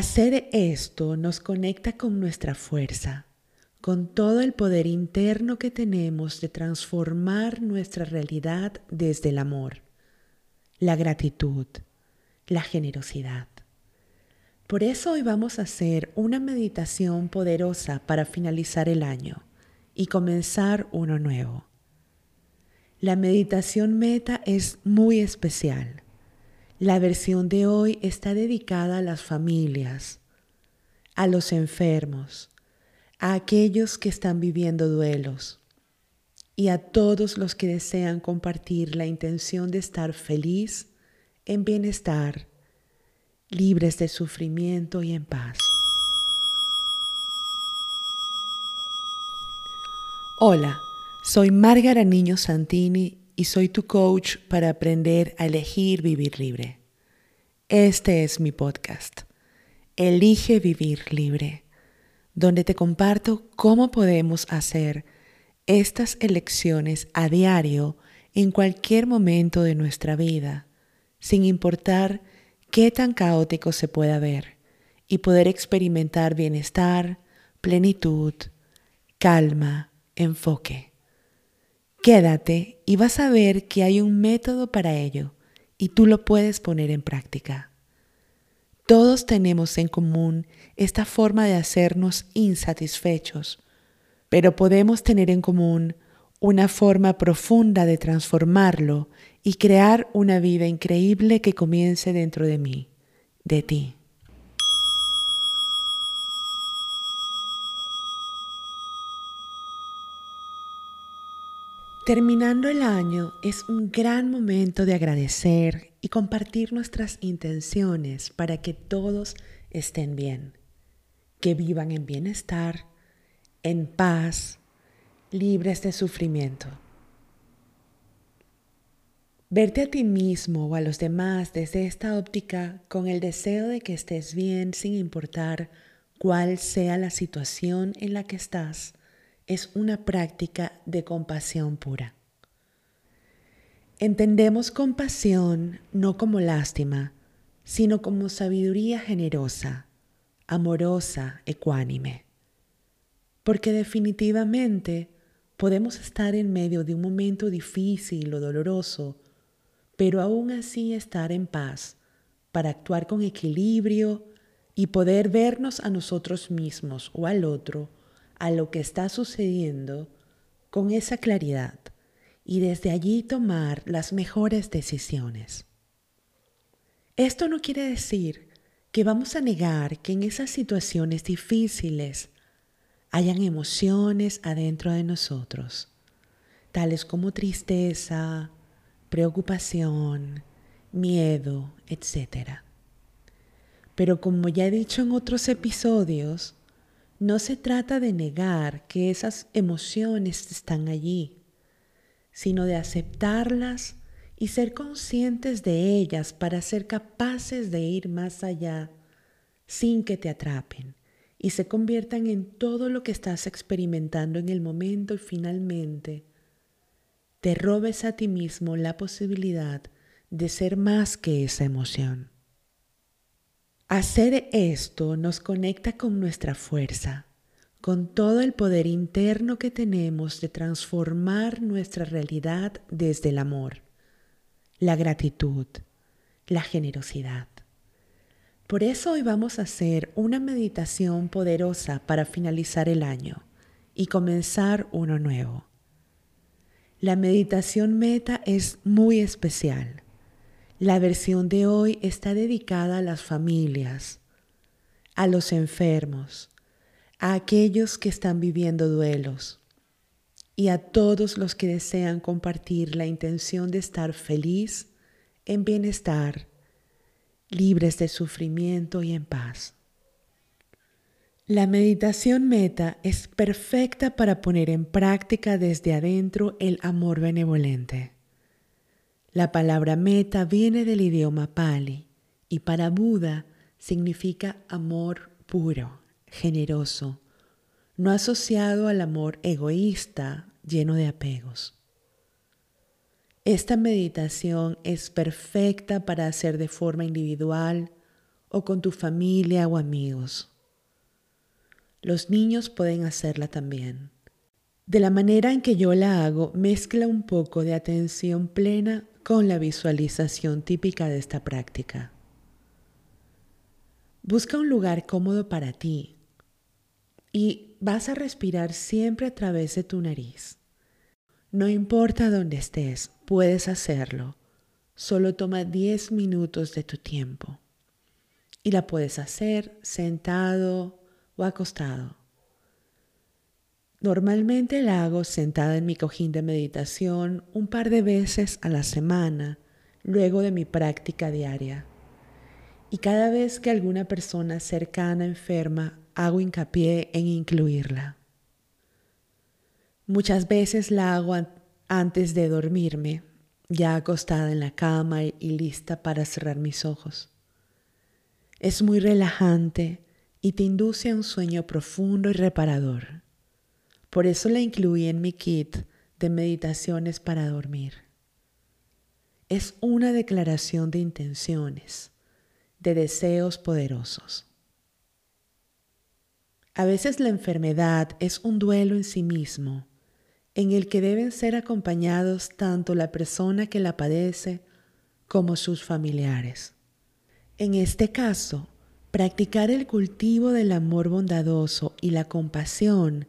Hacer 0.00 0.48
esto 0.52 1.18
nos 1.18 1.40
conecta 1.40 1.98
con 1.98 2.20
nuestra 2.20 2.54
fuerza, 2.54 3.26
con 3.82 4.08
todo 4.08 4.40
el 4.40 4.54
poder 4.54 4.86
interno 4.86 5.58
que 5.58 5.70
tenemos 5.70 6.40
de 6.40 6.48
transformar 6.48 7.60
nuestra 7.60 8.06
realidad 8.06 8.80
desde 8.90 9.28
el 9.28 9.36
amor, 9.36 9.82
la 10.78 10.96
gratitud, 10.96 11.66
la 12.46 12.62
generosidad. 12.62 13.48
Por 14.66 14.84
eso 14.84 15.12
hoy 15.12 15.20
vamos 15.20 15.58
a 15.58 15.62
hacer 15.64 16.12
una 16.14 16.40
meditación 16.40 17.28
poderosa 17.28 18.00
para 18.06 18.24
finalizar 18.24 18.88
el 18.88 19.02
año 19.02 19.42
y 19.94 20.06
comenzar 20.06 20.86
uno 20.92 21.18
nuevo. 21.18 21.66
La 23.00 23.16
meditación 23.16 23.98
meta 23.98 24.40
es 24.46 24.78
muy 24.82 25.20
especial 25.20 26.04
la 26.80 26.98
versión 26.98 27.50
de 27.50 27.66
hoy 27.66 27.98
está 28.00 28.32
dedicada 28.32 28.98
a 28.98 29.02
las 29.02 29.20
familias, 29.20 30.18
a 31.14 31.26
los 31.26 31.52
enfermos, 31.52 32.48
a 33.18 33.34
aquellos 33.34 33.98
que 33.98 34.08
están 34.08 34.40
viviendo 34.40 34.88
duelos 34.88 35.60
y 36.56 36.68
a 36.68 36.78
todos 36.78 37.36
los 37.36 37.54
que 37.54 37.66
desean 37.66 38.18
compartir 38.18 38.96
la 38.96 39.04
intención 39.04 39.70
de 39.70 39.76
estar 39.76 40.14
feliz, 40.14 40.88
en 41.44 41.66
bienestar, 41.66 42.48
libres 43.50 43.98
de 43.98 44.08
sufrimiento 44.08 45.02
y 45.02 45.12
en 45.12 45.26
paz. 45.26 45.58
Hola, 50.38 50.80
soy 51.22 51.50
Márgara 51.50 52.04
Niño 52.04 52.38
Santini 52.38 53.19
y 53.40 53.44
soy 53.44 53.70
tu 53.70 53.86
coach 53.86 54.36
para 54.48 54.68
aprender 54.68 55.34
a 55.38 55.46
elegir 55.46 56.02
vivir 56.02 56.38
libre. 56.38 56.78
Este 57.70 58.22
es 58.22 58.38
mi 58.38 58.52
podcast, 58.52 59.22
Elige 59.96 60.60
Vivir 60.60 61.10
Libre, 61.10 61.64
donde 62.34 62.64
te 62.64 62.74
comparto 62.74 63.48
cómo 63.56 63.90
podemos 63.90 64.46
hacer 64.50 65.06
estas 65.64 66.18
elecciones 66.20 67.08
a 67.14 67.30
diario 67.30 67.96
en 68.34 68.50
cualquier 68.50 69.06
momento 69.06 69.62
de 69.62 69.74
nuestra 69.74 70.16
vida, 70.16 70.66
sin 71.18 71.46
importar 71.46 72.20
qué 72.70 72.90
tan 72.90 73.14
caótico 73.14 73.72
se 73.72 73.88
pueda 73.88 74.18
ver, 74.18 74.58
y 75.08 75.16
poder 75.16 75.48
experimentar 75.48 76.34
bienestar, 76.34 77.20
plenitud, 77.62 78.34
calma, 79.18 79.94
enfoque. 80.14 80.89
Quédate 82.02 82.80
y 82.86 82.96
vas 82.96 83.20
a 83.20 83.28
ver 83.28 83.68
que 83.68 83.82
hay 83.82 84.00
un 84.00 84.20
método 84.20 84.72
para 84.72 84.94
ello 84.94 85.34
y 85.76 85.90
tú 85.90 86.06
lo 86.06 86.24
puedes 86.24 86.58
poner 86.58 86.90
en 86.90 87.02
práctica. 87.02 87.72
Todos 88.86 89.26
tenemos 89.26 89.76
en 89.76 89.88
común 89.88 90.46
esta 90.76 91.04
forma 91.04 91.46
de 91.46 91.54
hacernos 91.54 92.26
insatisfechos, 92.32 93.62
pero 94.30 94.56
podemos 94.56 95.02
tener 95.02 95.30
en 95.30 95.42
común 95.42 95.94
una 96.40 96.68
forma 96.68 97.18
profunda 97.18 97.84
de 97.84 97.98
transformarlo 97.98 99.10
y 99.42 99.54
crear 99.54 100.08
una 100.14 100.40
vida 100.40 100.66
increíble 100.66 101.42
que 101.42 101.52
comience 101.52 102.14
dentro 102.14 102.46
de 102.46 102.56
mí, 102.56 102.88
de 103.44 103.62
ti. 103.62 103.99
Terminando 112.10 112.68
el 112.68 112.82
año 112.82 113.34
es 113.40 113.68
un 113.68 113.92
gran 113.92 114.32
momento 114.32 114.84
de 114.84 114.94
agradecer 114.94 115.92
y 116.00 116.08
compartir 116.08 116.72
nuestras 116.72 117.18
intenciones 117.20 118.30
para 118.30 118.56
que 118.56 118.74
todos 118.74 119.36
estén 119.70 120.16
bien, 120.16 120.58
que 121.38 121.54
vivan 121.54 121.92
en 121.92 122.06
bienestar, 122.06 122.84
en 123.62 123.86
paz, 123.86 124.58
libres 125.30 125.82
de 125.82 125.92
sufrimiento. 125.92 126.66
Verte 129.48 129.82
a 129.82 129.86
ti 129.86 130.02
mismo 130.02 130.66
o 130.66 130.74
a 130.74 130.80
los 130.80 130.98
demás 130.98 131.52
desde 131.52 131.86
esta 131.86 132.18
óptica 132.18 132.82
con 132.88 133.06
el 133.06 133.20
deseo 133.20 133.68
de 133.68 133.82
que 133.82 133.94
estés 133.94 134.34
bien 134.34 134.74
sin 134.74 134.94
importar 134.94 135.70
cuál 136.18 136.58
sea 136.58 136.98
la 136.98 137.10
situación 137.10 137.92
en 138.00 138.14
la 138.14 138.24
que 138.24 138.34
estás 138.34 138.94
es 139.50 139.70
una 139.74 140.04
práctica 140.04 140.80
de 140.86 141.02
compasión 141.02 141.76
pura. 141.76 142.14
Entendemos 143.98 144.70
compasión 144.70 145.80
no 145.92 146.16
como 146.16 146.38
lástima, 146.38 147.14
sino 147.64 148.00
como 148.00 148.28
sabiduría 148.28 149.00
generosa, 149.00 149.88
amorosa, 150.46 151.42
ecuánime. 151.46 152.26
Porque 153.42 153.72
definitivamente 153.72 155.10
podemos 155.56 155.98
estar 155.98 156.36
en 156.36 156.52
medio 156.52 156.84
de 156.84 156.94
un 156.94 157.00
momento 157.00 157.50
difícil 157.50 158.32
o 158.32 158.38
doloroso, 158.38 159.18
pero 159.96 160.20
aún 160.20 160.52
así 160.52 160.94
estar 160.94 161.32
en 161.32 161.48
paz 161.48 161.96
para 162.52 162.70
actuar 162.70 163.08
con 163.08 163.20
equilibrio 163.20 164.28
y 164.76 164.86
poder 164.86 165.28
vernos 165.28 165.80
a 165.80 165.90
nosotros 165.90 166.52
mismos 166.52 167.10
o 167.14 167.26
al 167.26 167.44
otro 167.44 167.90
a 168.40 168.50
lo 168.50 168.70
que 168.70 168.80
está 168.80 169.08
sucediendo 169.08 170.08
con 170.70 170.90
esa 170.90 171.18
claridad 171.18 171.78
y 172.44 172.60
desde 172.60 172.90
allí 172.90 173.22
tomar 173.22 173.82
las 173.84 174.12
mejores 174.12 174.70
decisiones. 174.70 175.66
Esto 177.16 177.48
no 177.48 177.60
quiere 177.60 177.82
decir 177.82 178.48
que 178.92 179.04
vamos 179.04 179.36
a 179.36 179.42
negar 179.42 179.98
que 179.98 180.12
en 180.12 180.22
esas 180.22 180.50
situaciones 180.50 181.22
difíciles 181.22 182.30
hayan 183.10 183.42
emociones 183.42 184.40
adentro 184.42 184.90
de 184.90 185.04
nosotros, 185.04 185.88
tales 186.72 187.04
como 187.04 187.32
tristeza, 187.32 188.50
preocupación, 189.10 190.42
miedo, 190.92 191.74
etc. 191.88 192.60
Pero 193.94 194.20
como 194.20 194.48
ya 194.48 194.66
he 194.66 194.70
dicho 194.70 195.02
en 195.02 195.12
otros 195.12 195.46
episodios, 195.48 196.54
no 197.20 197.38
se 197.38 197.54
trata 197.54 198.00
de 198.00 198.14
negar 198.14 198.86
que 198.88 199.10
esas 199.10 199.48
emociones 199.52 200.50
están 200.50 200.88
allí, 200.88 201.44
sino 202.32 202.64
de 202.64 202.76
aceptarlas 202.76 203.96
y 204.36 204.48
ser 204.48 204.72
conscientes 204.72 205.62
de 205.62 205.98
ellas 205.98 206.32
para 206.32 206.62
ser 206.62 206.86
capaces 206.86 207.70
de 207.70 207.80
ir 207.80 208.08
más 208.08 208.42
allá 208.42 208.90
sin 209.66 210.02
que 210.02 210.16
te 210.16 210.30
atrapen 210.30 210.96
y 211.36 211.50
se 211.50 211.68
conviertan 211.68 212.26
en 212.26 212.46
todo 212.46 212.88
lo 212.88 213.02
que 213.02 213.12
estás 213.12 213.46
experimentando 213.46 214.38
en 214.38 214.48
el 214.48 214.62
momento 214.62 215.12
y 215.12 215.18
finalmente 215.18 216.24
te 217.40 217.54
robes 217.54 218.04
a 218.04 218.12
ti 218.12 218.28
mismo 218.28 218.76
la 218.76 218.96
posibilidad 218.96 219.82
de 220.30 220.48
ser 220.48 220.78
más 220.78 221.18
que 221.18 221.44
esa 221.44 221.64
emoción. 221.64 222.30
Hacer 223.90 224.48
esto 224.52 225.16
nos 225.16 225.40
conecta 225.40 225.96
con 225.96 226.20
nuestra 226.20 226.54
fuerza, 226.54 227.26
con 227.80 228.06
todo 228.06 228.40
el 228.40 228.52
poder 228.52 228.86
interno 228.86 229.58
que 229.58 229.72
tenemos 229.72 230.40
de 230.40 230.48
transformar 230.48 231.60
nuestra 231.60 232.04
realidad 232.04 232.74
desde 232.88 233.30
el 233.30 233.38
amor, 233.38 233.82
la 234.78 234.94
gratitud, 234.94 235.66
la 236.46 236.60
generosidad. 236.60 237.48
Por 238.68 238.84
eso 238.84 239.10
hoy 239.10 239.22
vamos 239.22 239.58
a 239.58 239.62
hacer 239.62 240.12
una 240.14 240.38
meditación 240.38 241.28
poderosa 241.28 242.00
para 242.06 242.24
finalizar 242.24 242.88
el 242.88 243.02
año 243.02 243.42
y 243.92 244.06
comenzar 244.06 244.86
uno 244.92 245.18
nuevo. 245.18 245.66
La 247.00 247.16
meditación 247.16 247.98
meta 247.98 248.40
es 248.46 248.78
muy 248.84 249.18
especial 249.18 250.04
la 250.80 250.98
versión 250.98 251.50
de 251.50 251.66
hoy 251.66 251.98
está 252.00 252.32
dedicada 252.32 252.98
a 252.98 253.02
las 253.02 253.20
familias, 253.20 254.18
a 255.14 255.26
los 255.26 255.52
enfermos, 255.52 256.48
a 257.18 257.34
aquellos 257.34 257.98
que 257.98 258.08
están 258.08 258.40
viviendo 258.40 258.88
duelos 258.88 259.60
y 260.56 260.68
a 260.68 260.78
todos 260.78 261.36
los 261.36 261.54
que 261.54 261.66
desean 261.66 262.18
compartir 262.18 262.96
la 262.96 263.04
intención 263.04 263.70
de 263.70 263.76
estar 263.76 264.14
feliz, 264.14 264.88
en 265.44 265.66
bienestar, 265.66 266.48
libres 267.50 267.98
de 267.98 268.08
sufrimiento 268.08 269.02
y 269.02 269.12
en 269.12 269.26
paz. 269.26 269.74
La 271.46 271.66
meditación 271.66 272.48
meta 272.48 272.96
es 273.02 273.28
perfecta 273.28 274.16
para 274.16 274.40
poner 274.40 274.70
en 274.70 274.86
práctica 274.86 275.58
desde 275.58 275.92
adentro 275.92 276.56
el 276.58 276.78
amor 276.80 277.20
benevolente. 277.20 278.19
La 279.32 279.52
palabra 279.52 279.94
meta 279.94 280.44
viene 280.44 280.84
del 280.84 281.00
idioma 281.00 281.54
pali 281.54 282.08
y 282.48 282.60
para 282.60 282.90
Buda 282.90 283.46
significa 283.78 284.56
amor 284.68 285.30
puro, 285.46 286.00
generoso, 286.26 287.20
no 287.96 288.10
asociado 288.10 288.88
al 288.88 289.00
amor 289.00 289.38
egoísta 289.44 290.48
lleno 290.66 290.94
de 290.94 291.06
apegos. 291.06 291.78
Esta 293.44 293.76
meditación 293.76 294.78
es 294.82 295.10
perfecta 295.10 296.04
para 296.04 296.26
hacer 296.26 296.58
de 296.58 296.68
forma 296.68 297.04
individual 297.04 297.92
o 298.48 298.64
con 298.64 298.82
tu 298.82 298.90
familia 298.90 299.68
o 299.68 299.76
amigos. 299.78 300.50
Los 302.02 302.30
niños 302.30 302.68
pueden 302.68 303.04
hacerla 303.04 303.46
también. 303.46 304.10
De 304.86 304.98
la 304.98 305.10
manera 305.10 305.52
en 305.52 305.62
que 305.62 305.76
yo 305.76 305.94
la 305.94 306.24
hago, 306.24 306.50
mezcla 306.54 307.06
un 307.06 307.22
poco 307.22 307.62
de 307.62 307.74
atención 307.74 308.48
plena 308.48 309.04
con 309.22 309.48
la 309.48 309.58
visualización 309.58 310.62
típica 310.62 311.08
de 311.08 311.18
esta 311.18 311.44
práctica. 311.44 312.12
Busca 314.22 314.58
un 314.58 314.68
lugar 314.68 315.06
cómodo 315.06 315.48
para 315.48 315.72
ti 315.72 316.16
y 317.32 317.76
vas 317.80 318.08
a 318.08 318.14
respirar 318.14 318.72
siempre 318.72 319.26
a 319.26 319.34
través 319.34 319.74
de 319.74 319.84
tu 319.84 320.00
nariz. 320.00 320.58
No 321.52 321.68
importa 321.68 322.30
dónde 322.30 322.56
estés, 322.56 323.10
puedes 323.24 323.68
hacerlo. 323.68 324.36
Solo 324.94 325.34
toma 325.34 325.64
10 325.64 326.12
minutos 326.12 326.74
de 326.74 326.84
tu 326.84 326.96
tiempo. 326.96 327.58
Y 328.62 328.70
la 328.72 328.86
puedes 328.86 329.18
hacer 329.18 329.78
sentado 329.82 331.02
o 331.36 331.44
acostado. 331.44 332.19
Normalmente 334.02 334.82
la 334.82 335.04
hago 335.04 335.24
sentada 335.24 335.76
en 335.76 335.84
mi 335.84 335.94
cojín 335.94 336.32
de 336.32 336.40
meditación 336.40 337.44
un 337.52 337.66
par 337.66 337.90
de 337.90 338.00
veces 338.00 338.58
a 338.62 338.70
la 338.70 338.82
semana, 338.82 339.58
luego 340.02 340.40
de 340.40 340.50
mi 340.50 340.64
práctica 340.64 341.30
diaria. 341.30 341.84
Y 342.90 342.96
cada 342.98 343.28
vez 343.28 343.60
que 343.60 343.70
alguna 343.70 344.06
persona 344.06 344.58
cercana 344.58 345.26
enferma, 345.26 345.98
hago 346.14 346.40
hincapié 346.40 347.10
en 347.12 347.26
incluirla. 347.26 348.16
Muchas 350.06 350.48
veces 350.48 350.90
la 350.90 351.14
hago 351.14 351.36
antes 351.86 352.32
de 352.32 352.48
dormirme, 352.48 353.22
ya 353.68 353.96
acostada 353.96 354.50
en 354.50 354.60
la 354.60 354.70
cama 354.70 355.24
y 355.24 355.58
lista 355.58 356.02
para 356.02 356.24
cerrar 356.24 356.56
mis 356.56 356.86
ojos. 356.86 357.30
Es 358.60 358.80
muy 358.80 358.98
relajante 358.98 360.00
y 360.40 360.52
te 360.52 360.62
induce 360.62 361.10
a 361.10 361.14
un 361.14 361.22
sueño 361.22 361.66
profundo 361.66 362.30
y 362.30 362.32
reparador. 362.32 363.20
Por 364.10 364.26
eso 364.26 364.48
la 364.48 364.60
incluí 364.60 365.06
en 365.06 365.20
mi 365.20 365.32
kit 365.32 365.78
de 366.18 366.28
meditaciones 366.28 367.20
para 367.20 367.48
dormir. 367.48 367.94
Es 369.48 369.74
una 369.80 370.12
declaración 370.12 370.90
de 370.90 370.98
intenciones 370.98 372.10
de 372.80 372.94
deseos 372.94 373.58
poderosos. 373.58 374.46
A 376.74 376.84
veces 376.84 377.20
la 377.20 377.28
enfermedad 377.28 378.10
es 378.20 378.40
un 378.40 378.58
duelo 378.58 378.96
en 378.96 379.04
sí 379.04 379.22
mismo, 379.22 379.86
en 380.54 380.72
el 380.72 380.88
que 380.88 381.00
deben 381.00 381.30
ser 381.30 381.54
acompañados 381.54 382.48
tanto 382.56 382.94
la 382.94 383.12
persona 383.12 383.66
que 383.66 383.80
la 383.80 383.96
padece 383.96 384.62
como 385.28 385.56
sus 385.56 385.84
familiares. 385.84 386.74
En 387.58 387.74
este 387.74 388.10
caso, 388.10 388.68
practicar 389.10 389.70
el 389.70 389.86
cultivo 389.86 390.50
del 390.50 390.72
amor 390.72 391.08
bondadoso 391.08 391.94
y 392.00 392.10
la 392.10 392.24
compasión 392.24 393.26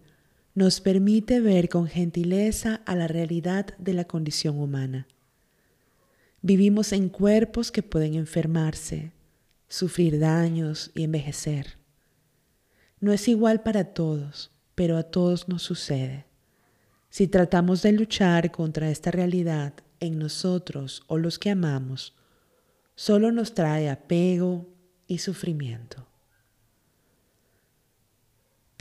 nos 0.61 0.79
permite 0.79 1.39
ver 1.39 1.69
con 1.69 1.87
gentileza 1.87 2.81
a 2.85 2.95
la 2.95 3.07
realidad 3.07 3.75
de 3.79 3.95
la 3.95 4.03
condición 4.03 4.59
humana. 4.59 5.07
Vivimos 6.43 6.93
en 6.93 7.09
cuerpos 7.09 7.71
que 7.71 7.81
pueden 7.81 8.13
enfermarse, 8.13 9.11
sufrir 9.67 10.19
daños 10.19 10.91
y 10.93 11.03
envejecer. 11.03 11.79
No 12.99 13.11
es 13.11 13.27
igual 13.27 13.63
para 13.63 13.85
todos, 13.85 14.51
pero 14.75 14.97
a 14.97 15.01
todos 15.01 15.49
nos 15.49 15.63
sucede. 15.63 16.27
Si 17.09 17.27
tratamos 17.27 17.81
de 17.81 17.93
luchar 17.93 18.51
contra 18.51 18.91
esta 18.91 19.09
realidad 19.09 19.73
en 19.99 20.19
nosotros 20.19 21.01
o 21.07 21.17
los 21.17 21.39
que 21.39 21.49
amamos, 21.49 22.13
solo 22.93 23.31
nos 23.31 23.55
trae 23.55 23.89
apego 23.89 24.67
y 25.07 25.17
sufrimiento. 25.17 26.10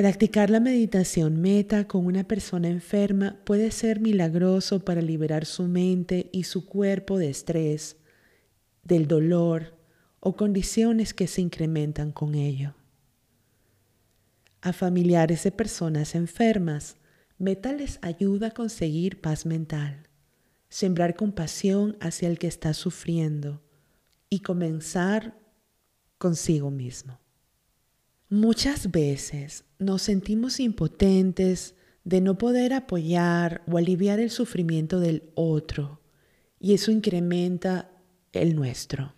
Practicar 0.01 0.49
la 0.49 0.61
meditación 0.61 1.43
meta 1.43 1.87
con 1.87 2.07
una 2.07 2.25
persona 2.25 2.69
enferma 2.69 3.37
puede 3.45 3.71
ser 3.71 4.01
milagroso 4.01 4.83
para 4.83 5.03
liberar 5.03 5.45
su 5.45 5.65
mente 5.65 6.31
y 6.33 6.45
su 6.45 6.65
cuerpo 6.65 7.19
de 7.19 7.29
estrés, 7.29 7.99
del 8.83 9.07
dolor 9.07 9.77
o 10.19 10.37
condiciones 10.37 11.13
que 11.13 11.27
se 11.27 11.43
incrementan 11.43 12.13
con 12.13 12.35
ello. 12.35 12.75
A 14.63 14.73
familiares 14.73 15.43
de 15.43 15.53
personas 15.53 16.15
enfermas, 16.15 16.97
Meta 17.37 17.75
les 17.75 17.99
ayuda 18.01 18.47
a 18.47 18.53
conseguir 18.53 19.21
paz 19.21 19.45
mental, 19.45 20.09
sembrar 20.71 21.15
compasión 21.15 21.99
hacia 22.01 22.31
el 22.31 22.39
que 22.39 22.47
está 22.47 22.73
sufriendo 22.73 23.63
y 24.31 24.41
comenzar 24.41 25.39
consigo 26.17 26.71
mismo. 26.71 27.21
Muchas 28.31 28.91
veces 28.91 29.67
nos 29.81 30.03
sentimos 30.03 30.61
impotentes 30.61 31.75
de 32.05 32.21
no 32.21 32.39
poder 32.39 32.73
apoyar 32.73 33.63
o 33.67 33.79
aliviar 33.79 34.21
el 34.21 34.31
sufrimiento 34.31 35.01
del 35.01 35.31
otro 35.35 36.01
y 36.61 36.75
eso 36.75 36.93
incrementa 36.93 37.91
el 38.33 38.55
nuestro. 38.55 39.15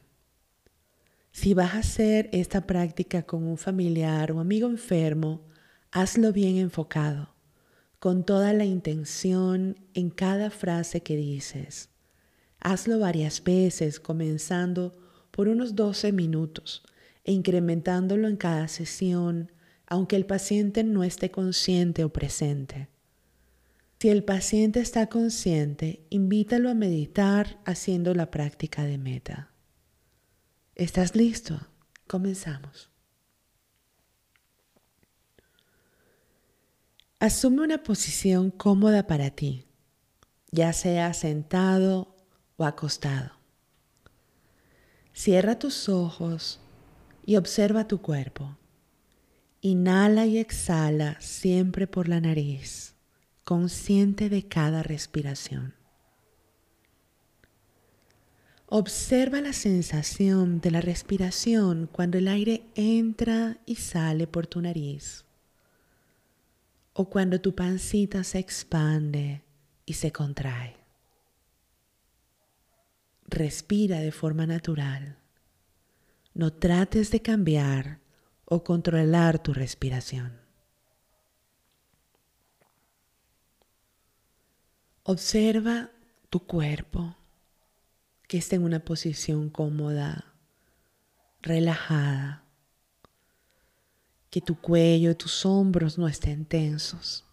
Si 1.32 1.54
vas 1.54 1.74
a 1.74 1.78
hacer 1.78 2.30
esta 2.32 2.66
práctica 2.66 3.24
con 3.24 3.42
un 3.42 3.58
familiar 3.58 4.32
o 4.32 4.40
amigo 4.40 4.68
enfermo, 4.68 5.42
hazlo 5.90 6.32
bien 6.32 6.56
enfocado, 6.56 7.34
con 7.98 8.24
toda 8.24 8.52
la 8.52 8.64
intención 8.64 9.76
en 9.94 10.10
cada 10.10 10.50
frase 10.50 11.02
que 11.02 11.16
dices. 11.16 11.88
Hazlo 12.60 13.00
varias 13.00 13.42
veces, 13.42 13.98
comenzando 13.98 14.92
por 15.32 15.48
unos 15.48 15.74
12 15.74 16.12
minutos 16.12 16.84
e 17.24 17.32
incrementándolo 17.32 18.28
en 18.28 18.36
cada 18.36 18.68
sesión, 18.68 19.50
aunque 19.92 20.16
el 20.16 20.24
paciente 20.24 20.84
no 20.84 21.04
esté 21.04 21.30
consciente 21.30 22.02
o 22.02 22.08
presente. 22.10 22.88
Si 24.00 24.08
el 24.08 24.24
paciente 24.24 24.80
está 24.80 25.08
consciente, 25.08 26.06
invítalo 26.08 26.70
a 26.70 26.74
meditar 26.74 27.60
haciendo 27.66 28.14
la 28.14 28.30
práctica 28.30 28.84
de 28.84 28.96
meta. 28.96 29.52
¿Estás 30.76 31.14
listo? 31.14 31.60
Comenzamos. 32.06 32.88
Asume 37.20 37.60
una 37.60 37.82
posición 37.82 38.50
cómoda 38.50 39.06
para 39.06 39.28
ti, 39.28 39.66
ya 40.52 40.72
sea 40.72 41.12
sentado 41.12 42.16
o 42.56 42.64
acostado. 42.64 43.32
Cierra 45.12 45.58
tus 45.58 45.90
ojos 45.90 46.60
y 47.26 47.36
observa 47.36 47.86
tu 47.86 48.00
cuerpo. 48.00 48.56
Inhala 49.64 50.26
y 50.26 50.38
exhala 50.38 51.20
siempre 51.20 51.86
por 51.86 52.08
la 52.08 52.20
nariz, 52.20 52.96
consciente 53.44 54.28
de 54.28 54.48
cada 54.48 54.82
respiración. 54.82 55.74
Observa 58.66 59.40
la 59.40 59.52
sensación 59.52 60.60
de 60.60 60.72
la 60.72 60.80
respiración 60.80 61.88
cuando 61.92 62.18
el 62.18 62.26
aire 62.26 62.64
entra 62.74 63.58
y 63.64 63.76
sale 63.76 64.26
por 64.26 64.48
tu 64.48 64.60
nariz 64.60 65.24
o 66.94 67.08
cuando 67.08 67.40
tu 67.40 67.54
pancita 67.54 68.24
se 68.24 68.40
expande 68.40 69.42
y 69.86 69.92
se 69.92 70.10
contrae. 70.10 70.74
Respira 73.28 74.00
de 74.00 74.10
forma 74.10 74.44
natural. 74.44 75.18
No 76.34 76.52
trates 76.52 77.12
de 77.12 77.22
cambiar 77.22 78.01
o 78.52 78.62
controlar 78.62 79.42
tu 79.42 79.54
respiración. 79.54 80.38
Observa 85.04 85.90
tu 86.28 86.40
cuerpo 86.40 87.16
que 88.28 88.36
esté 88.36 88.56
en 88.56 88.64
una 88.64 88.80
posición 88.80 89.48
cómoda, 89.48 90.34
relajada, 91.40 92.44
que 94.28 94.42
tu 94.42 94.60
cuello 94.60 95.12
y 95.12 95.14
tus 95.14 95.46
hombros 95.46 95.96
no 95.96 96.06
estén 96.06 96.44
tensos. 96.44 97.24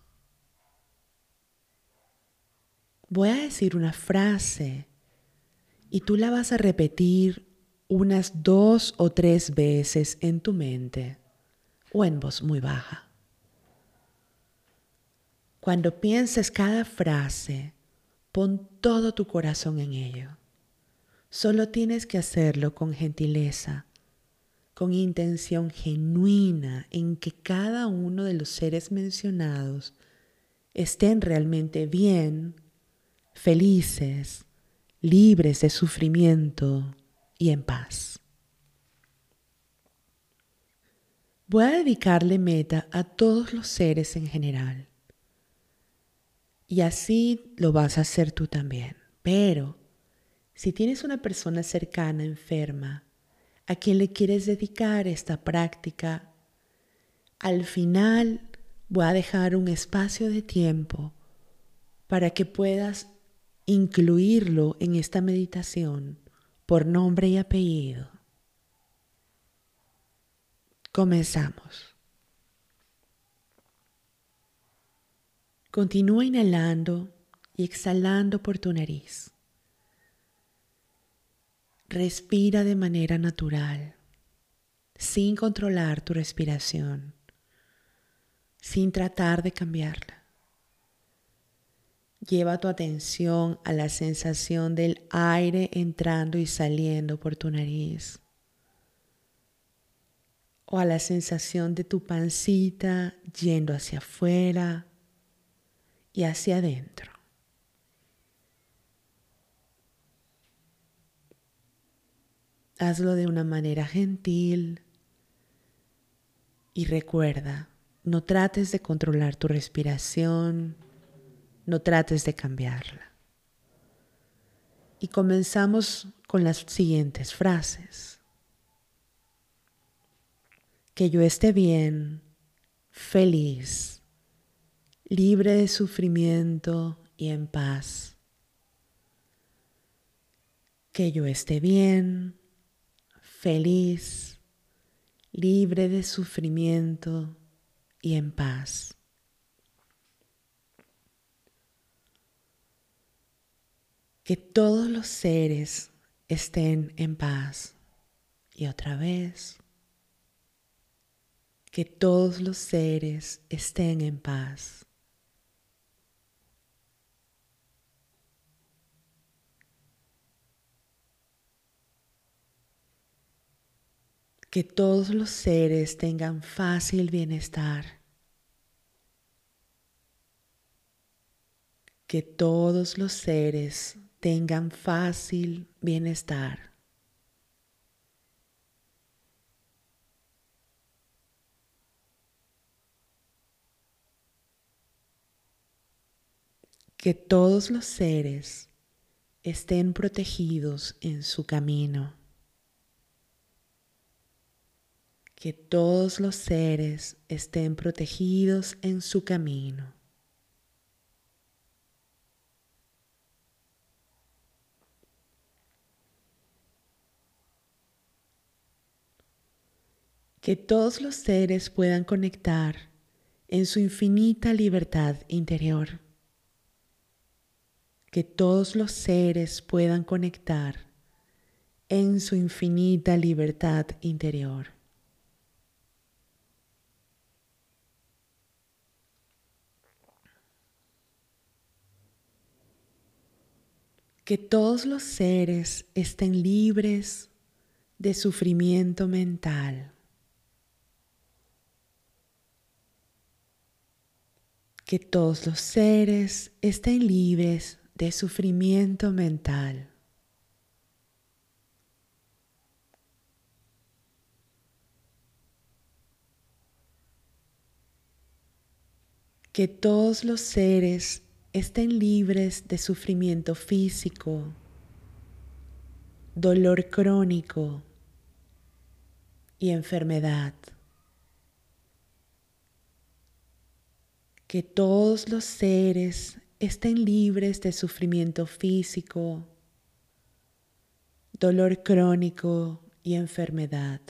Voy 3.09 3.27
a 3.27 3.35
decir 3.35 3.75
una 3.75 3.91
frase 3.91 4.87
y 5.89 5.99
tú 5.99 6.15
la 6.15 6.29
vas 6.29 6.53
a 6.53 6.57
repetir 6.57 7.48
unas 7.89 8.43
dos 8.43 8.93
o 8.97 9.09
tres 9.09 9.53
veces 9.55 10.19
en 10.21 10.39
tu 10.39 10.53
mente 10.53 11.17
o 11.91 12.05
en 12.05 12.19
voz 12.19 12.43
muy 12.43 12.59
baja. 12.59 13.09
Cuando 15.59 15.99
pienses 15.99 16.51
cada 16.51 16.85
frase, 16.85 17.73
pon 18.31 18.69
todo 18.79 19.13
tu 19.13 19.25
corazón 19.25 19.79
en 19.79 19.93
ello. 19.93 20.37
Solo 21.31 21.69
tienes 21.69 22.05
que 22.05 22.19
hacerlo 22.19 22.75
con 22.75 22.93
gentileza, 22.93 23.87
con 24.75 24.93
intención 24.93 25.71
genuina 25.71 26.87
en 26.91 27.17
que 27.17 27.31
cada 27.31 27.87
uno 27.87 28.23
de 28.23 28.35
los 28.35 28.49
seres 28.49 28.91
mencionados 28.91 29.95
estén 30.75 31.21
realmente 31.21 31.87
bien, 31.87 32.55
felices, 33.33 34.45
libres 35.01 35.61
de 35.61 35.71
sufrimiento 35.71 36.95
y 37.39 37.49
en 37.49 37.63
paz. 37.63 38.19
Voy 41.47 41.63
a 41.63 41.71
dedicarle 41.71 42.37
meta 42.37 42.87
a 42.91 43.03
todos 43.03 43.53
los 43.53 43.65
seres 43.65 44.15
en 44.15 44.27
general. 44.27 44.87
Y 46.67 46.81
así 46.81 47.55
lo 47.57 47.71
vas 47.71 47.97
a 47.97 48.01
hacer 48.01 48.31
tú 48.31 48.45
también. 48.45 48.97
Pero 49.23 49.79
si 50.53 50.71
tienes 50.73 51.03
una 51.03 51.23
persona 51.23 51.63
cercana 51.63 52.23
enferma 52.23 53.05
a 53.65 53.75
quien 53.75 53.97
le 53.97 54.11
quieres 54.11 54.45
dedicar 54.45 55.07
esta 55.07 55.41
práctica, 55.43 56.31
al 57.39 57.65
final 57.65 58.41
voy 58.89 59.05
a 59.05 59.13
dejar 59.13 59.55
un 59.55 59.69
espacio 59.69 60.29
de 60.29 60.41
tiempo 60.43 61.13
para 62.05 62.31
que 62.31 62.45
puedas 62.45 63.07
incluirlo 63.65 64.75
en 64.79 64.95
esta 64.95 65.21
meditación 65.21 66.19
por 66.69 66.85
nombre 66.85 67.27
y 67.27 67.37
apellido. 67.37 68.11
Comenzamos. 70.91 71.95
Continúa 75.71 76.25
inhalando 76.25 77.11
y 77.55 77.63
exhalando 77.63 78.43
por 78.43 78.59
tu 78.59 78.71
nariz. 78.71 79.31
Respira 81.87 82.63
de 82.63 82.75
manera 82.75 83.17
natural, 83.17 83.95
sin 84.93 85.35
controlar 85.35 86.01
tu 86.01 86.13
respiración, 86.13 87.15
sin 88.61 88.91
tratar 88.91 89.41
de 89.41 89.53
cambiarla. 89.53 90.18
Lleva 92.27 92.57
tu 92.59 92.67
atención 92.67 93.59
a 93.63 93.73
la 93.73 93.89
sensación 93.89 94.75
del 94.75 95.01
aire 95.09 95.69
entrando 95.73 96.37
y 96.37 96.45
saliendo 96.45 97.19
por 97.19 97.35
tu 97.35 97.49
nariz 97.49 98.19
o 100.71 100.77
a 100.77 100.85
la 100.85 100.99
sensación 100.99 101.73
de 101.73 101.83
tu 101.83 102.03
pancita 102.03 103.15
yendo 103.39 103.73
hacia 103.73 103.97
afuera 103.97 104.85
y 106.13 106.23
hacia 106.23 106.57
adentro. 106.57 107.11
Hazlo 112.77 113.15
de 113.15 113.25
una 113.25 113.43
manera 113.43 113.85
gentil 113.85 114.81
y 116.75 116.85
recuerda, 116.85 117.69
no 118.03 118.23
trates 118.23 118.71
de 118.71 118.79
controlar 118.79 119.35
tu 119.35 119.47
respiración, 119.47 120.77
no 121.69 121.81
trates 121.81 122.25
de 122.25 122.35
cambiarla. 122.35 123.13
Y 124.99 125.07
comenzamos 125.07 126.07
con 126.27 126.43
las 126.43 126.65
siguientes 126.67 127.33
frases 127.33 128.19
que 130.99 131.09
yo 131.09 131.21
esté 131.21 131.53
bien, 131.53 132.21
feliz, 132.91 134.03
libre 135.05 135.53
de 135.53 135.69
sufrimiento 135.69 136.99
y 137.15 137.29
en 137.29 137.47
paz. 137.47 138.17
Que 140.91 141.13
yo 141.13 141.25
esté 141.25 141.61
bien, 141.61 142.37
feliz, 143.21 144.41
libre 145.31 145.87
de 145.87 146.03
sufrimiento 146.03 147.37
y 148.01 148.15
en 148.15 148.33
paz. 148.33 148.98
Que 154.29 154.37
todos 154.37 154.87
los 154.87 155.07
seres 155.07 155.89
estén 156.27 156.93
en 156.97 157.15
paz. 157.15 157.73
Y 158.53 158.67
otra 158.67 158.95
vez 158.95 159.57
que 161.71 161.83
todos 161.83 162.39
los 162.39 162.55
seres 162.59 163.41
estén 163.49 164.01
en 164.01 164.19
paz. 164.19 164.85
Que 174.51 174.63
todos 174.63 175.09
los 175.09 175.31
seres 175.31 175.97
tengan 175.97 176.43
fácil 176.43 177.09
bienestar. 177.09 177.99
Que 182.05 182.21
todos 182.21 182.99
los 182.99 183.13
seres 183.13 183.97
tengan 184.19 184.71
fácil 184.71 185.67
bienestar. 185.81 186.69
que 196.99 197.13
todos 197.13 197.69
los 197.69 197.85
seres 197.85 198.69
estén 199.41 199.93
protegidos 199.93 200.97
en 200.99 201.23
su 201.23 201.45
camino. 201.45 202.13
Que 205.33 205.53
todos 205.53 206.19
los 206.19 206.35
seres 206.35 207.15
estén 207.29 207.77
protegidos 207.77 208.77
en 208.81 209.01
su 209.01 209.23
camino. 209.23 209.98
Que 220.49 220.55
todos 220.55 220.99
los 220.99 221.13
seres 221.13 221.69
puedan 221.69 222.03
conectar 222.03 222.89
en 223.49 223.67
su 223.67 223.77
infinita 223.77 224.51
libertad 224.51 225.17
interior 225.27 225.99
que 228.09 228.23
todos 228.23 228.75
los 228.75 228.91
seres 228.91 229.61
puedan 229.61 230.03
conectar 230.03 230.87
en 231.87 232.19
su 232.19 232.35
infinita 232.35 233.15
libertad 233.15 233.85
interior. 234.01 234.71
Que 244.25 244.39
todos 244.39 244.87
los 244.87 245.03
seres 245.03 245.85
estén 245.93 246.41
libres 246.41 247.29
de 247.99 248.15
sufrimiento 248.15 249.07
mental. 249.07 249.93
Que 254.89 254.97
todos 254.97 255.45
los 255.45 255.59
seres 255.59 256.51
estén 256.63 257.05
libres 257.05 257.77
de 257.93 258.11
sufrimiento 258.11 259.11
mental. 259.11 259.87
Que 269.51 269.67
todos 269.67 270.23
los 270.23 270.41
seres 270.41 271.21
estén 271.53 271.99
libres 271.99 272.67
de 272.67 272.79
sufrimiento 272.79 273.53
físico, 273.53 274.41
dolor 276.33 276.89
crónico 276.89 277.83
y 279.59 279.69
enfermedad. 279.69 280.55
Que 284.49 284.63
todos 284.63 285.29
los 285.29 285.43
seres 285.43 286.39
estén 286.59 287.05
libres 287.05 287.61
de 287.61 287.71
sufrimiento 287.71 288.47
físico, 288.47 289.47
dolor 291.33 291.83
crónico 291.83 292.83
y 293.03 293.13
enfermedad. 293.13 294.01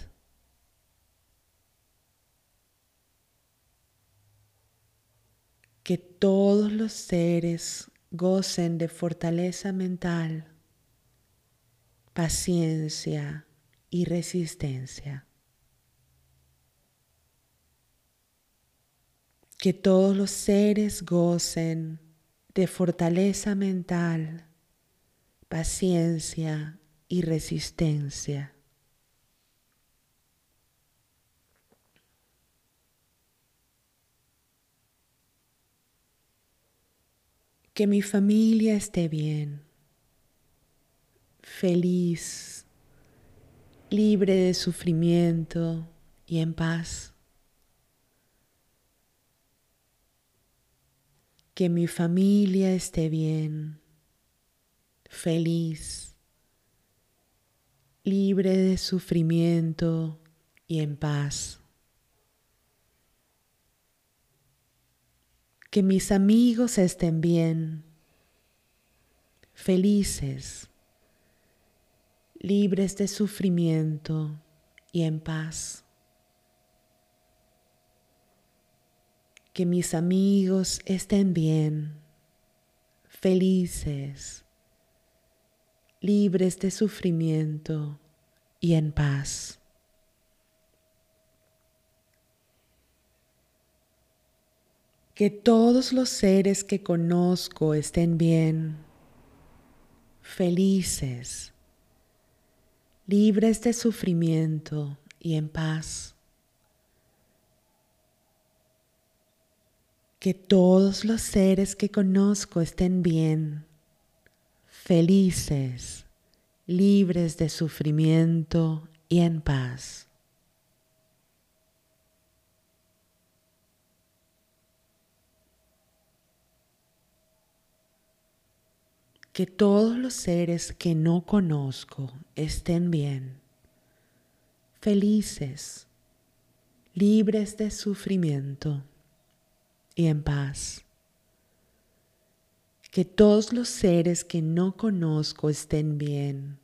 Que 5.84 5.98
todos 5.98 6.72
los 6.72 6.94
seres 6.94 7.92
gocen 8.10 8.78
de 8.78 8.88
fortaleza 8.88 9.74
mental, 9.74 10.48
paciencia 12.14 13.46
y 13.90 14.06
resistencia. 14.06 15.29
Que 19.60 19.74
todos 19.74 20.16
los 20.16 20.32
seres 20.32 21.04
gocen 21.04 22.00
de 22.56 22.66
fortaleza 22.66 23.56
mental, 23.56 24.48
paciencia 25.50 26.80
y 27.10 27.24
resistencia. 27.24 28.56
Que 37.74 37.86
mi 37.86 38.02
familia 38.02 38.76
esté 38.76 39.10
bien, 39.10 39.62
feliz, 41.42 42.66
libre 43.90 44.36
de 44.36 44.54
sufrimiento 44.54 45.86
y 46.26 46.40
en 46.40 46.54
paz. 46.54 47.14
Que 51.60 51.68
mi 51.68 51.88
familia 51.88 52.72
esté 52.72 53.10
bien, 53.10 53.82
feliz, 55.10 56.16
libre 58.06 58.56
de 58.56 58.78
sufrimiento 58.78 60.22
y 60.68 60.80
en 60.80 60.96
paz. 60.96 61.60
Que 65.70 65.84
mis 65.84 66.14
amigos 66.14 66.78
estén 66.78 67.20
bien, 67.20 67.84
felices, 69.52 70.70
libres 72.36 72.96
de 72.96 73.10
sufrimiento 73.10 74.42
y 74.94 75.02
en 75.02 75.20
paz. 75.20 75.84
Que 79.60 79.66
mis 79.66 79.94
amigos 79.94 80.80
estén 80.86 81.34
bien, 81.34 82.00
felices, 83.10 84.46
libres 86.00 86.58
de 86.60 86.72
sufrimiento 86.72 88.00
y 88.62 88.76
en 88.76 88.94
paz. 88.94 89.60
Que 95.14 95.30
todos 95.30 95.92
los 95.92 96.08
seres 96.08 96.64
que 96.64 96.82
conozco 96.82 97.74
estén 97.74 98.18
bien, 98.18 98.78
felices, 100.22 101.52
libres 103.08 103.60
de 103.64 103.74
sufrimiento 103.74 104.98
y 105.20 105.34
en 105.34 105.50
paz. 105.50 106.16
Que 110.20 110.34
todos 110.34 111.06
los 111.06 111.22
seres 111.22 111.78
que 111.78 111.90
conozco 111.90 112.60
estén 112.60 113.02
bien, 113.02 113.66
felices, 114.68 116.06
libres 116.68 117.38
de 117.38 117.48
sufrimiento 117.48 118.88
y 119.08 119.22
en 119.22 119.40
paz. 119.40 120.10
que 129.40 129.46
todos 129.46 129.98
los 129.98 130.16
seres 130.16 130.74
que 130.74 130.94
no 130.96 131.22
conozco 131.22 132.12
estén 132.36 132.92
bien, 132.92 133.40
felices, 134.82 135.88
libres 136.94 137.56
de 137.56 137.72
sufrimiento 137.72 138.84
y 140.00 140.08
en 140.08 140.24
paz. 140.24 140.86
Que 142.90 143.04
todos 143.04 143.52
los 143.52 143.68
seres 143.68 144.24
que 144.24 144.42
no 144.42 144.78
conozco 144.78 145.50
estén 145.50 145.98
bien, 145.98 146.58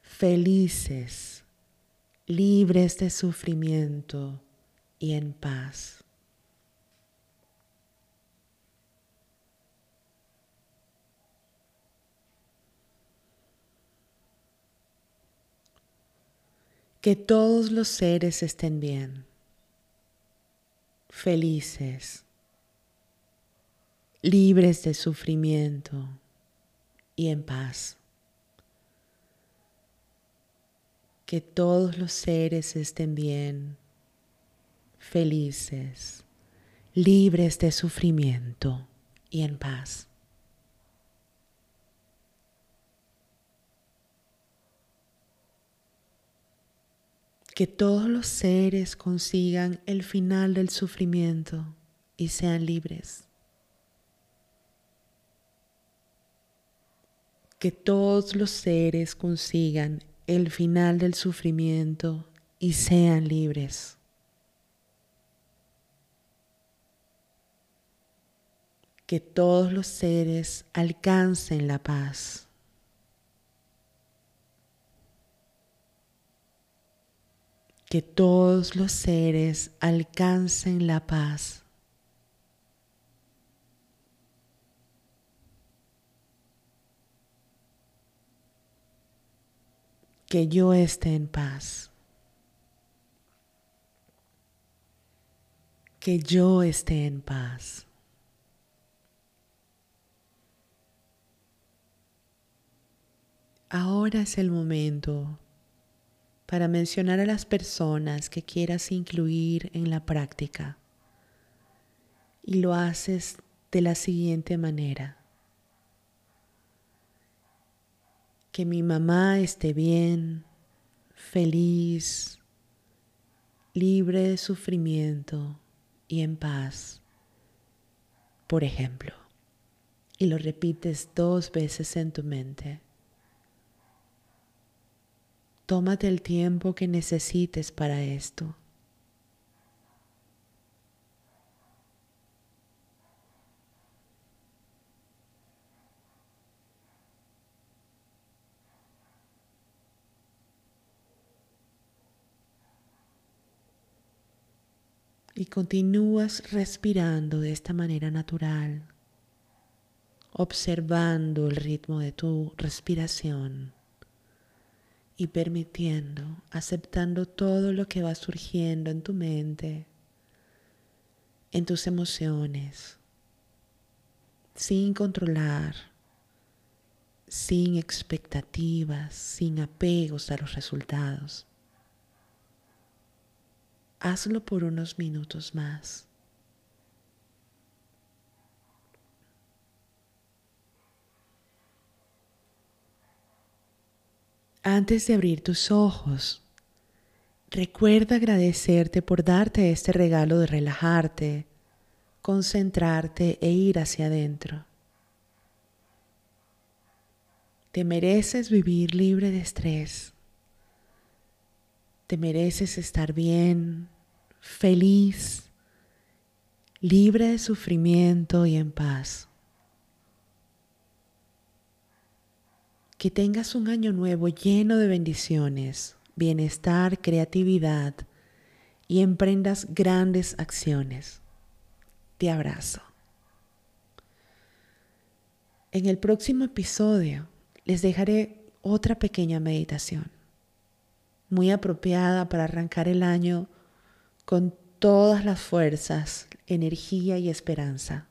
felices, 0.00 1.44
libres 2.26 2.96
de 2.96 3.10
sufrimiento 3.10 4.40
y 4.98 5.12
en 5.12 5.34
paz. 5.34 5.98
que 17.02 17.16
todos 17.16 17.72
los 17.72 17.88
seres 17.88 18.44
estén 18.44 18.78
bien, 18.78 19.24
felices, 21.10 22.21
libres 24.22 24.84
de 24.84 24.94
sufrimiento 24.94 26.08
y 27.16 27.28
en 27.28 27.42
paz. 27.42 27.98
Que 31.26 31.40
todos 31.40 31.98
los 31.98 32.12
seres 32.12 32.76
estén 32.76 33.16
bien, 33.16 33.76
felices, 34.98 36.24
libres 36.94 37.58
de 37.58 37.72
sufrimiento 37.72 38.86
y 39.28 39.42
en 39.42 39.58
paz. 39.58 40.08
que 47.54 47.66
todos 47.66 48.08
los 48.08 48.26
seres 48.26 48.96
consigan 48.96 49.78
el 49.84 50.02
final 50.02 50.54
del 50.54 50.70
sufrimiento 50.70 51.66
y 52.16 52.28
sean 52.28 52.64
libres. 52.64 53.28
Que 57.62 57.70
todos 57.70 58.34
los 58.34 58.50
seres 58.50 59.14
consigan 59.14 60.02
el 60.26 60.50
final 60.50 60.98
del 60.98 61.14
sufrimiento 61.14 62.28
y 62.58 62.72
sean 62.72 63.28
libres. 63.28 63.98
Que 69.06 69.20
todos 69.20 69.72
los 69.72 69.86
seres 69.86 70.64
alcancen 70.72 71.68
la 71.68 71.78
paz. 71.78 72.48
que 77.88 78.00
todos 78.00 78.74
los 78.74 78.90
seres 78.90 79.70
alcancen 79.78 80.86
la 80.86 81.06
paz. 81.06 81.61
Que 90.32 90.48
yo 90.48 90.72
esté 90.72 91.14
en 91.14 91.26
paz. 91.26 91.90
Que 96.00 96.20
yo 96.20 96.62
esté 96.62 97.04
en 97.04 97.20
paz. 97.20 97.86
Ahora 103.68 104.22
es 104.22 104.38
el 104.38 104.50
momento 104.50 105.38
para 106.46 106.66
mencionar 106.66 107.20
a 107.20 107.26
las 107.26 107.44
personas 107.44 108.30
que 108.30 108.42
quieras 108.42 108.90
incluir 108.90 109.70
en 109.74 109.90
la 109.90 110.06
práctica. 110.06 110.78
Y 112.42 112.62
lo 112.62 112.72
haces 112.72 113.36
de 113.70 113.82
la 113.82 113.94
siguiente 113.94 114.56
manera. 114.56 115.21
Que 118.52 118.64
mi 118.64 118.82
mamá 118.82 119.40
esté 119.40 119.72
bien, 119.72 120.44
feliz, 121.14 122.38
libre 123.72 124.28
de 124.28 124.36
sufrimiento 124.36 125.58
y 126.06 126.20
en 126.20 126.36
paz. 126.36 127.00
Por 128.46 128.64
ejemplo, 128.64 129.14
y 130.18 130.26
lo 130.26 130.36
repites 130.36 131.08
dos 131.14 131.50
veces 131.50 131.96
en 131.96 132.12
tu 132.12 132.22
mente. 132.22 132.82
Tómate 135.64 136.06
el 136.06 136.20
tiempo 136.20 136.74
que 136.74 136.86
necesites 136.86 137.72
para 137.72 138.02
esto. 138.02 138.54
Y 155.42 155.46
continúas 155.46 156.52
respirando 156.52 157.40
de 157.40 157.50
esta 157.50 157.72
manera 157.72 158.12
natural, 158.12 158.86
observando 160.30 161.48
el 161.48 161.56
ritmo 161.56 161.98
de 161.98 162.12
tu 162.12 162.52
respiración 162.56 163.72
y 165.16 165.26
permitiendo, 165.26 166.22
aceptando 166.52 167.26
todo 167.26 167.72
lo 167.72 167.88
que 167.88 168.04
va 168.04 168.14
surgiendo 168.14 168.92
en 168.92 169.02
tu 169.02 169.14
mente, 169.14 169.88
en 171.50 171.66
tus 171.66 171.88
emociones, 171.88 172.98
sin 174.54 174.94
controlar, 174.94 175.74
sin 177.26 177.78
expectativas, 177.78 179.12
sin 179.12 179.58
apegos 179.58 180.30
a 180.30 180.36
los 180.36 180.54
resultados. 180.54 181.48
Hazlo 184.04 184.44
por 184.44 184.64
unos 184.64 184.98
minutos 184.98 185.54
más. 185.54 186.08
Antes 194.64 195.06
de 195.06 195.14
abrir 195.14 195.40
tus 195.40 195.70
ojos, 195.70 196.42
recuerda 197.48 198.16
agradecerte 198.16 199.02
por 199.02 199.22
darte 199.22 199.70
este 199.70 199.92
regalo 199.92 200.40
de 200.40 200.46
relajarte, 200.46 201.46
concentrarte 202.22 203.38
e 203.40 203.52
ir 203.52 203.78
hacia 203.78 204.06
adentro. 204.06 204.64
Te 207.70 207.84
mereces 207.84 208.50
vivir 208.50 208.96
libre 208.96 209.30
de 209.30 209.40
estrés. 209.40 210.12
Te 212.12 212.18
mereces 212.18 212.76
estar 212.76 213.14
bien, 213.14 213.88
feliz, 214.38 215.50
libre 216.78 217.28
de 217.28 217.38
sufrimiento 217.38 218.44
y 218.44 218.56
en 218.56 218.70
paz. 218.70 219.30
Que 222.98 223.10
tengas 223.10 223.54
un 223.54 223.66
año 223.66 223.94
nuevo 223.94 224.28
lleno 224.28 224.76
de 224.76 224.88
bendiciones, 224.88 225.96
bienestar, 226.14 227.00
creatividad 227.00 227.94
y 228.88 229.00
emprendas 229.00 229.68
grandes 229.70 230.34
acciones. 230.36 231.22
Te 232.18 232.30
abrazo. 232.30 232.82
En 235.70 235.86
el 235.86 235.96
próximo 235.96 236.44
episodio 236.44 237.26
les 237.64 237.80
dejaré 237.80 238.44
otra 238.60 238.98
pequeña 238.98 239.40
meditación, 239.40 240.10
muy 241.32 241.50
apropiada 241.50 242.28
para 242.28 242.44
arrancar 242.44 242.86
el 242.88 243.02
año 243.02 243.48
con 244.24 244.54
todas 244.78 245.24
las 245.24 245.40
fuerzas, 245.40 246.28
energía 246.46 247.18
y 247.18 247.28
esperanza. 247.30 248.06